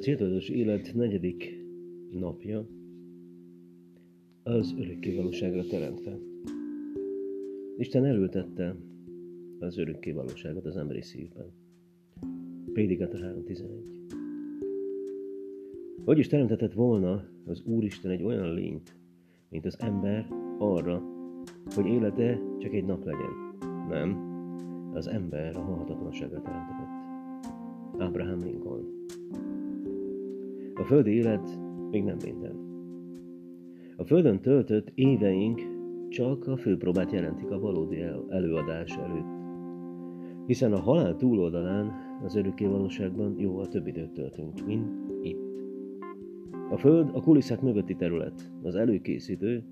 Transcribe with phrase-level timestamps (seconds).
[0.00, 1.58] céltudatos élet negyedik
[2.10, 2.66] napja
[4.42, 6.18] az örökké valóságra teremtve.
[7.76, 8.76] Isten elültette
[9.58, 11.46] az örökké valóságot az emberi szívben.
[12.72, 13.64] Prédikátor 3.11
[16.04, 18.96] Hogy is teremtetett volna az Úristen egy olyan lényt,
[19.48, 21.02] mint az ember arra,
[21.74, 23.54] hogy élete csak egy nap legyen.
[23.88, 24.28] Nem,
[24.94, 26.98] az ember a halhatatlanságra teremtetett.
[27.98, 29.00] Abraham Lincoln
[30.80, 31.58] A földi élet
[31.90, 32.56] még nem minden.
[33.96, 35.60] A földön töltött éveink
[36.08, 39.38] csak a főpróbát jelentik a valódi előadás előtt.
[40.46, 41.92] Hiszen a halál túloldalán,
[42.24, 44.88] az örökké valóságban jóval több időt töltünk, mint
[45.22, 45.38] itt.
[46.70, 49.64] A Föld a kulisszák mögötti terület, az előkészítő,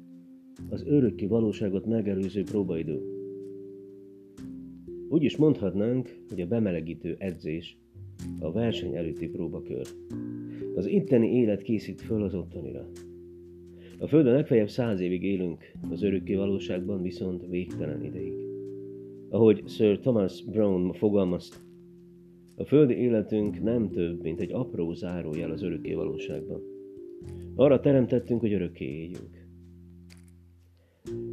[0.68, 3.02] az örökké valóságot megelőző próbaidő.
[5.08, 7.78] Úgy is mondhatnánk, hogy a bemelegítő edzés
[8.40, 9.86] a verseny előtti próbakör.
[10.78, 12.86] Az itteni élet készít föl az ottanira.
[13.98, 18.32] A Földön legfeljebb száz évig élünk, az örökké valóságban viszont végtelen ideig.
[19.28, 21.56] Ahogy Sir Thomas Brown fogalmazta,
[22.56, 26.60] a földi életünk nem több, mint egy apró zárójel az örökké valóságban.
[27.54, 29.46] Arra teremtettünk, hogy örökké éljünk.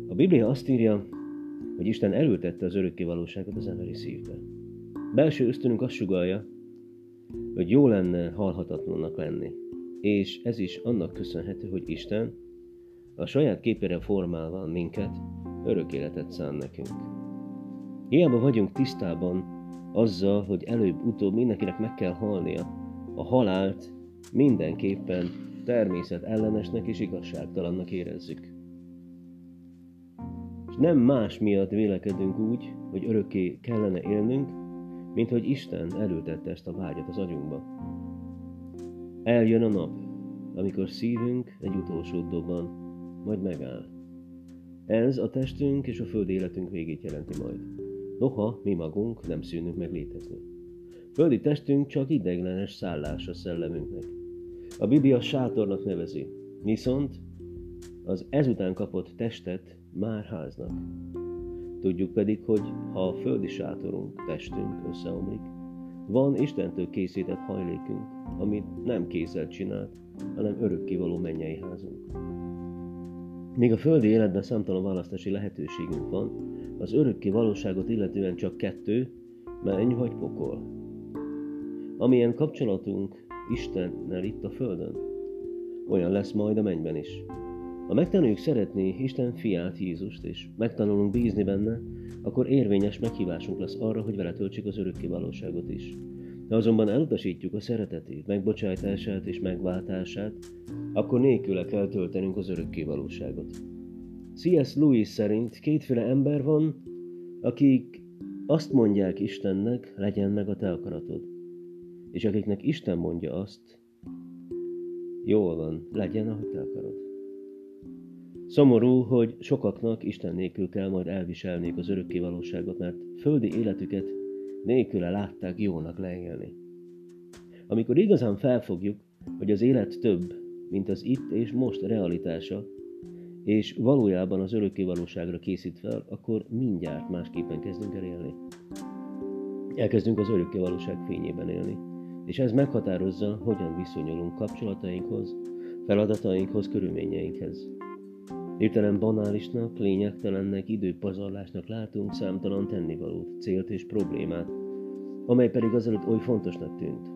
[0.08, 1.08] A Biblia azt írja,
[1.78, 4.34] hogy Isten elültette az örökké valóságot az emberi szívbe.
[5.16, 6.46] Belső ösztönünk azt sugalja,
[7.56, 9.52] hogy jó lenne halhatatlannak lenni.
[10.02, 12.34] És ez is annak köszönhető, hogy Isten
[13.16, 15.18] a saját képére formálva minket
[15.66, 16.88] örök életet szán nekünk.
[18.10, 19.44] Hiába vagyunk tisztában
[19.94, 22.68] azzal, hogy előbb-utóbb mindenkinek meg kell halnia,
[23.16, 23.94] a halált
[24.34, 25.30] mindenképpen
[25.64, 28.40] természet ellenesnek és igazságtalannak érezzük.
[30.70, 34.65] És nem más miatt vélekedünk úgy, hogy örökké kellene élnünk,
[35.16, 37.64] mint hogy Isten elültette ezt a vágyat az agyunkba.
[39.24, 40.00] Eljön a nap,
[40.56, 42.66] amikor szívünk egy utolsó dobban
[43.26, 43.86] majd megáll.
[44.86, 47.60] Ez a testünk és a föld életünk végét jelenti majd.
[48.20, 50.38] Noha mi magunk nem szűnünk meg létezni.
[51.14, 54.06] Földi testünk csak ideiglenes szállás a szellemünknek.
[54.80, 56.28] A Biblia sátornak nevezi,
[56.64, 57.20] viszont
[58.04, 60.72] az ezután kapott testet már háznak.
[61.86, 62.62] Tudjuk pedig, hogy
[62.94, 65.40] ha a földi sátorunk, testünk összeomlik,
[66.08, 68.02] van Istentől készített hajlékünk,
[68.38, 69.92] amit nem kézzel csinált,
[70.36, 71.98] hanem örökkévaló mennyei házunk.
[73.56, 76.32] Míg a földi életben számtalan választási lehetőségünk van,
[76.78, 79.12] az örökké valóságot illetően csak kettő,
[79.64, 80.62] menny vagy pokol.
[81.98, 84.96] Amilyen kapcsolatunk Istennel itt a földön,
[85.88, 87.24] olyan lesz majd a mennyben is.
[87.88, 91.82] Ha megtanuljuk szeretni Isten fiát, Jézust, és megtanulunk bízni benne,
[92.22, 95.98] akkor érvényes meghívásunk lesz arra, hogy vele töltsük az örökké valóságot is.
[96.50, 100.34] Ha azonban elutasítjuk a szeretetét, megbocsájtását és megváltását,
[100.94, 103.62] akkor nélküle kell töltenünk az örökké valóságot.
[104.36, 104.76] C.S.
[104.76, 106.84] Lewis szerint kétféle ember van,
[107.42, 108.02] akik
[108.46, 111.22] azt mondják Istennek, legyen meg a te akaratod.
[112.12, 113.80] És akiknek Isten mondja azt,
[115.24, 117.05] jól van, legyen, ahogy te akarod.
[118.48, 124.06] Szomorú, hogy sokaknak Isten nélkül kell majd elviselniük az örökké valóságot, mert földi életüket
[124.64, 126.54] nélküle látták jónak leélni.
[127.68, 129.00] Amikor igazán felfogjuk,
[129.38, 130.34] hogy az élet több,
[130.70, 132.66] mint az itt és most realitása,
[133.44, 138.34] és valójában az örökké valóságra készít fel, akkor mindjárt másképpen kezdünk el élni.
[139.76, 141.78] Elkezdünk az örökké valóság fényében élni,
[142.26, 145.36] és ez meghatározza, hogyan viszonyulunk kapcsolatainkhoz,
[145.86, 147.70] feladatainkhoz, körülményeinkhez.
[148.58, 154.50] Hirtelen banálisnak, lényegtelennek, időpazarlásnak látunk számtalan tennivalót, célt és problémát,
[155.26, 157.10] amely pedig azelőtt oly fontosnak tűnt.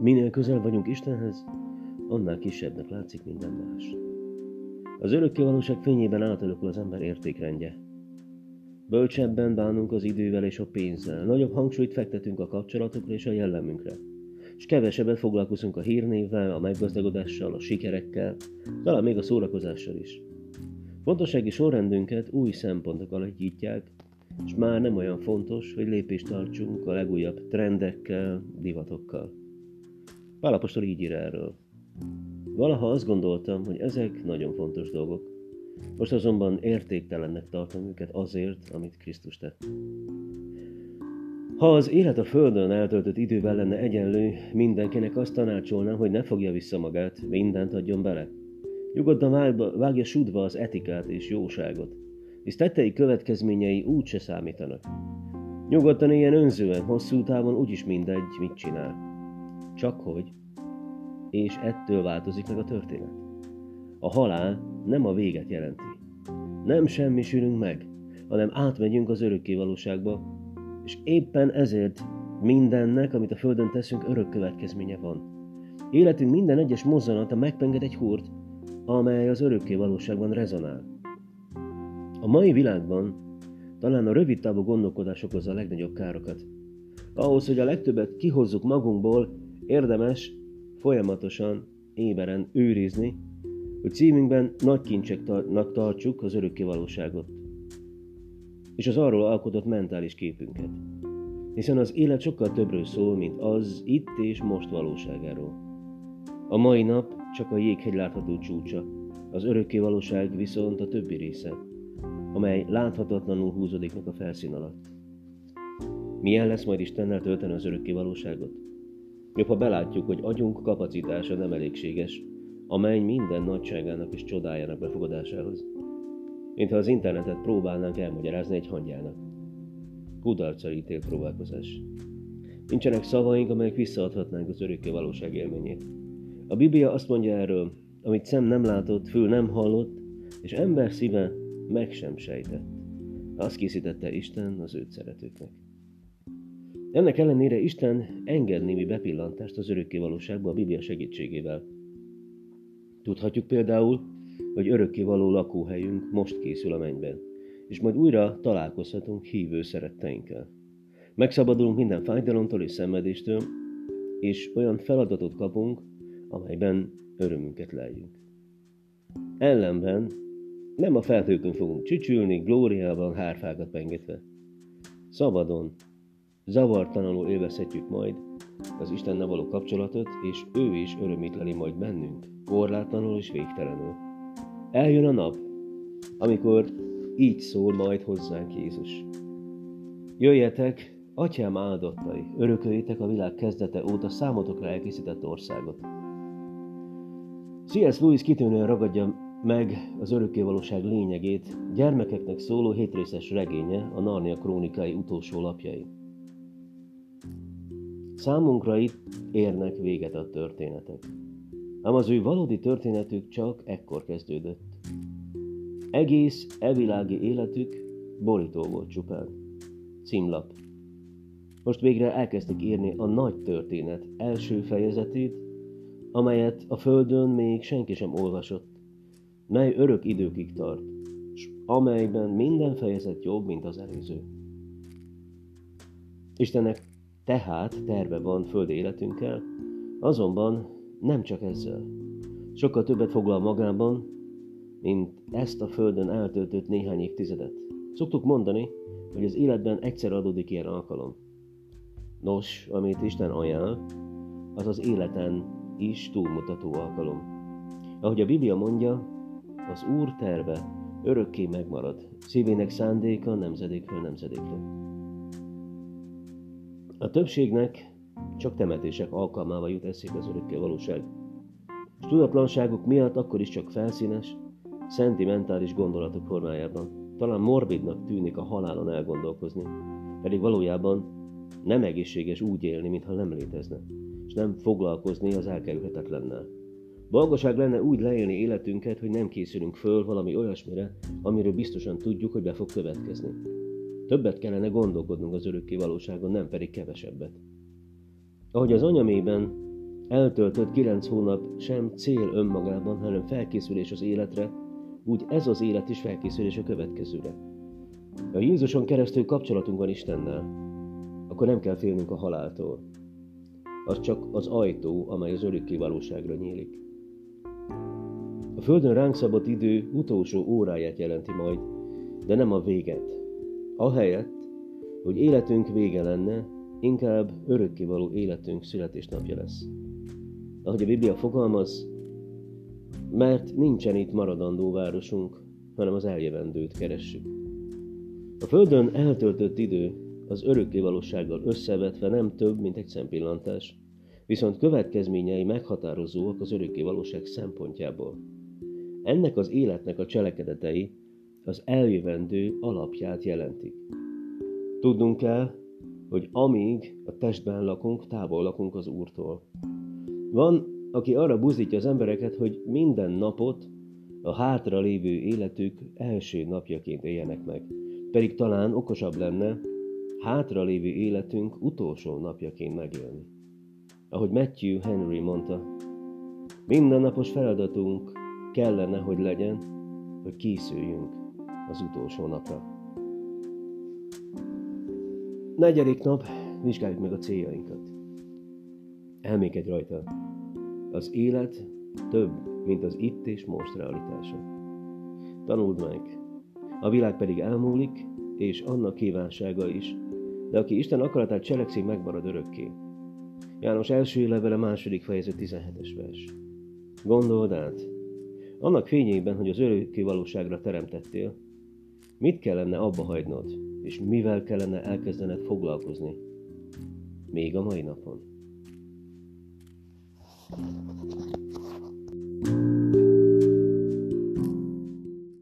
[0.00, 1.44] Minél közel vagyunk Istenhez,
[2.08, 3.96] annál kisebbnek látszik minden más.
[5.00, 7.78] Az örökké valóság fényében átalakul az ember értékrendje.
[8.86, 13.92] Bölcsebben bánunk az idővel és a pénzzel, nagyobb hangsúlyt fektetünk a kapcsolatokra és a jellemünkre,
[14.56, 18.36] és kevesebbet foglalkozunk a hírnévvel, a meggazdagodással, a sikerekkel,
[18.82, 20.20] talán még a szórakozással is.
[21.04, 23.90] Fontossági sorrendünket új szempontok alakítják,
[24.44, 29.32] és már nem olyan fontos, hogy lépést tartsunk a legújabb trendekkel, divatokkal.
[30.40, 31.54] Pálapostól így ír erről.
[32.44, 35.22] Valaha azt gondoltam, hogy ezek nagyon fontos dolgok.
[35.96, 39.66] Most azonban értéktelennek tartom őket azért, amit Krisztus tett.
[41.64, 46.52] Ha az élet a Földön eltöltött idővel lenne egyenlő, mindenkinek azt tanácsolnám, hogy ne fogja
[46.52, 48.28] vissza magát, mindent adjon bele.
[48.92, 51.96] Nyugodtan vágja, vágja sudva az etikát és jóságot,
[52.42, 54.80] hisz tettei következményei úgy se számítanak.
[55.68, 58.94] Nyugodtan éljen önzően, hosszú távon úgyis mindegy, mit csinál.
[59.74, 60.32] Csak hogy
[61.30, 63.12] és ettől változik meg a történet.
[63.98, 65.82] A halál nem a véget jelenti.
[66.64, 67.86] Nem semmisülünk meg,
[68.28, 70.42] hanem átmegyünk az örökké valóságba,
[70.84, 72.04] és éppen ezért
[72.40, 75.32] mindennek, amit a Földön teszünk, örök következménye van.
[75.90, 78.30] Életünk minden egyes mozzanata megpenged egy húrt,
[78.84, 80.84] amely az örökké valóságban rezonál.
[82.20, 83.14] A mai világban
[83.78, 86.44] talán a rövid távú gondolkodás okozza a legnagyobb károkat.
[87.14, 90.32] Ahhoz, hogy a legtöbbet kihozzuk magunkból, érdemes
[90.78, 93.16] folyamatosan éberen őrizni,
[93.82, 97.26] hogy szívünkben nagy kincseknek tartsuk az örökké valóságot,
[98.76, 100.70] és az arról alkotott mentális képünket.
[101.54, 105.52] Hiszen az élet sokkal többről szól, mint az itt és most valóságáról.
[106.48, 108.84] A mai nap csak a jéghegy látható csúcsa,
[109.30, 111.52] az örökké valóság viszont a többi része,
[112.32, 114.92] amely láthatatlanul húzódik meg a felszín alatt.
[116.20, 118.52] Milyen lesz majd Istennel tölteni az örökké valóságot?
[119.34, 122.22] Jobb, ha belátjuk, hogy agyunk kapacitása nem elégséges,
[122.66, 125.64] amely minden nagyságának és csodájának befogadásához.
[126.54, 129.16] Mintha az internetet próbálnánk elmagyarázni egy hangyának.
[130.20, 131.80] Kudarccal ítélt próbálkozás.
[132.68, 135.86] Nincsenek szavaink, amelyek visszaadhatnánk az örökké valóság élményét.
[136.48, 137.72] A Biblia azt mondja erről,
[138.02, 139.98] amit szem nem látott, fül nem hallott,
[140.42, 141.32] és ember szíve
[141.68, 142.66] meg sem sejtett.
[143.36, 145.50] Azt készítette Isten az őt szeretőknek.
[146.92, 151.62] Ennek ellenére Isten enged némi bepillantást az örökké valóságba a Biblia segítségével.
[153.02, 154.13] Tudhatjuk például,
[154.54, 157.18] hogy örökkévaló lakóhelyünk most készül a mennyben,
[157.68, 160.48] és majd újra találkozhatunk hívő szeretteinkkel.
[161.14, 163.40] Megszabadulunk minden fájdalomtól és szenvedéstől,
[164.20, 165.80] és olyan feladatot kapunk,
[166.28, 168.10] amelyben örömünket leljünk.
[169.38, 170.10] Ellenben
[170.76, 174.20] nem a felhőkön fogunk csücsülni, glóriában hárfákat pengetve.
[175.08, 175.72] Szabadon,
[176.46, 178.14] zavartalanul élvezhetjük majd
[178.78, 184.03] az Istennel való kapcsolatot, és ő is örömét leli majd bennünk, korlátlanul és végtelenül.
[184.74, 185.36] Eljön a nap,
[186.18, 186.64] amikor
[187.16, 189.04] így szól majd hozzánk Jézus.
[190.18, 195.80] Jöjjetek, atyám áldottai, örököljétek a világ kezdete óta számotokra elkészített országot.
[197.66, 198.00] C.S.
[198.00, 205.40] Lewis kitűnően ragadja meg az örökkévalóság lényegét gyermekeknek szóló hétrészes regénye a Narnia krónikai utolsó
[205.40, 205.86] lapjai.
[208.14, 210.98] Számunkra itt érnek véget a történetek.
[211.84, 214.60] Ám az ő valódi történetük csak ekkor kezdődött.
[215.90, 217.76] Egész evilági életük
[218.20, 219.28] borító volt csupán.
[220.04, 220.52] Címlap.
[221.62, 225.34] Most végre elkezdtek írni a nagy történet első fejezetét,
[226.12, 228.80] amelyet a földön még senki sem olvasott,
[229.46, 230.82] mely örök időkig tart,
[231.34, 234.22] és amelyben minden fejezet jobb, mint az előző.
[236.36, 236.82] Istennek
[237.24, 239.42] tehát terve van földi életünkkel,
[240.00, 241.86] azonban nem csak ezzel.
[242.52, 244.06] Sokkal többet foglal magában,
[244.80, 247.52] mint ezt a földön eltöltött néhány évtizedet.
[247.94, 248.68] Szoktuk mondani,
[249.12, 251.14] hogy az életben egyszer adódik ilyen alkalom.
[252.20, 253.84] Nos, amit Isten ajánl,
[254.54, 255.44] az az életen
[255.78, 257.22] is túlmutató alkalom.
[258.00, 259.08] Ahogy a Biblia mondja,
[259.72, 260.58] az Úr terve
[261.02, 264.58] örökké megmarad, szívének szándéka nemzedékről nemzedékre.
[266.98, 267.93] A többségnek
[268.36, 271.04] csak temetések alkalmával jut eszébe az örökké valóság.
[272.00, 274.36] És tudatlanságuk miatt akkor is csak felszínes,
[274.88, 277.16] szentimentális gondolatok formájában.
[277.18, 279.62] Talán morbidnak tűnik a halálon elgondolkozni,
[280.22, 281.04] pedig valójában
[281.64, 283.80] nem egészséges úgy élni, mintha nem létezne,
[284.26, 286.46] és nem foglalkozni az elkerülhetetlennel.
[287.10, 292.42] Balgaság lenne úgy leélni életünket, hogy nem készülünk föl valami olyasmire, amiről biztosan tudjuk, hogy
[292.42, 293.28] be fog következni.
[294.06, 297.32] Többet kellene gondolkodnunk az örökké valóságon, nem pedig kevesebbet.
[298.54, 299.52] Ahogy az anyamében
[300.08, 304.50] eltöltött kilenc hónap sem cél önmagában, hanem felkészülés az életre,
[305.04, 307.34] úgy ez az élet is felkészülés a következőre.
[308.32, 310.44] Ha Jézuson keresztül kapcsolatunk van Istennel,
[311.28, 312.78] akkor nem kell félnünk a haláltól.
[313.86, 316.78] Az csak az ajtó, amely az örökké valóságra nyílik.
[318.56, 321.58] A Földön ránk szabott idő utolsó óráját jelenti majd,
[322.26, 323.14] de nem a véget.
[323.76, 324.48] Ahelyett,
[325.04, 326.53] hogy életünk vége lenne,
[326.84, 329.66] inkább örökkévaló életünk születésnapja lesz.
[330.62, 331.88] Ahogy a Biblia fogalmaz,
[333.10, 335.40] mert nincsen itt maradandó városunk,
[335.76, 337.26] hanem az eljövendőt keressük.
[338.40, 339.94] A Földön eltöltött idő
[340.26, 343.78] az örökkévalósággal összevetve nem több, mint egy szempillantás,
[344.26, 348.18] viszont következményei meghatározóak az örökkévalóság szempontjából.
[349.02, 350.92] Ennek az életnek a cselekedetei
[351.44, 353.74] az eljövendő alapját jelentik.
[354.80, 355.50] Tudnunk kell,
[356.10, 359.42] hogy amíg a testben lakunk, távol lakunk az Úrtól.
[360.32, 363.68] Van aki arra buzdítja az embereket, hogy minden napot
[364.22, 367.62] a hátra lévő életük első napjaként éljenek meg.
[368.10, 369.60] Pedig talán okosabb lenne
[370.24, 373.26] hátra lévő életünk utolsó napjaként megélni.
[374.08, 375.62] Ahogy Matthew Henry mondta,
[376.66, 378.12] mindennapos feladatunk
[378.52, 379.58] kellene, hogy legyen,
[380.22, 381.12] hogy készüljünk
[381.70, 382.73] az utolsó napra.
[385.56, 386.24] Negyedik nap,
[386.62, 387.92] vizsgáljuk meg a céljainkat.
[389.20, 390.02] Elmékedj rajta.
[390.90, 391.66] Az élet
[392.10, 392.30] több,
[392.64, 394.36] mint az itt és most realitása.
[395.46, 396.00] Tanuld meg.
[396.80, 398.06] A világ pedig elmúlik,
[398.36, 399.96] és annak kívánsága is,
[400.50, 402.70] de aki Isten akaratát cselekszik, megmarad örökké.
[403.60, 406.34] János első levele második fejezet 17-es vers.
[407.04, 407.88] Gondold át,
[408.58, 411.34] annak fényében, hogy az örökké valóságra teremtettél,
[412.18, 416.16] mit kellene abba hagynod, és mivel kellene elkezdened foglalkozni,
[417.30, 418.20] még a mai napon.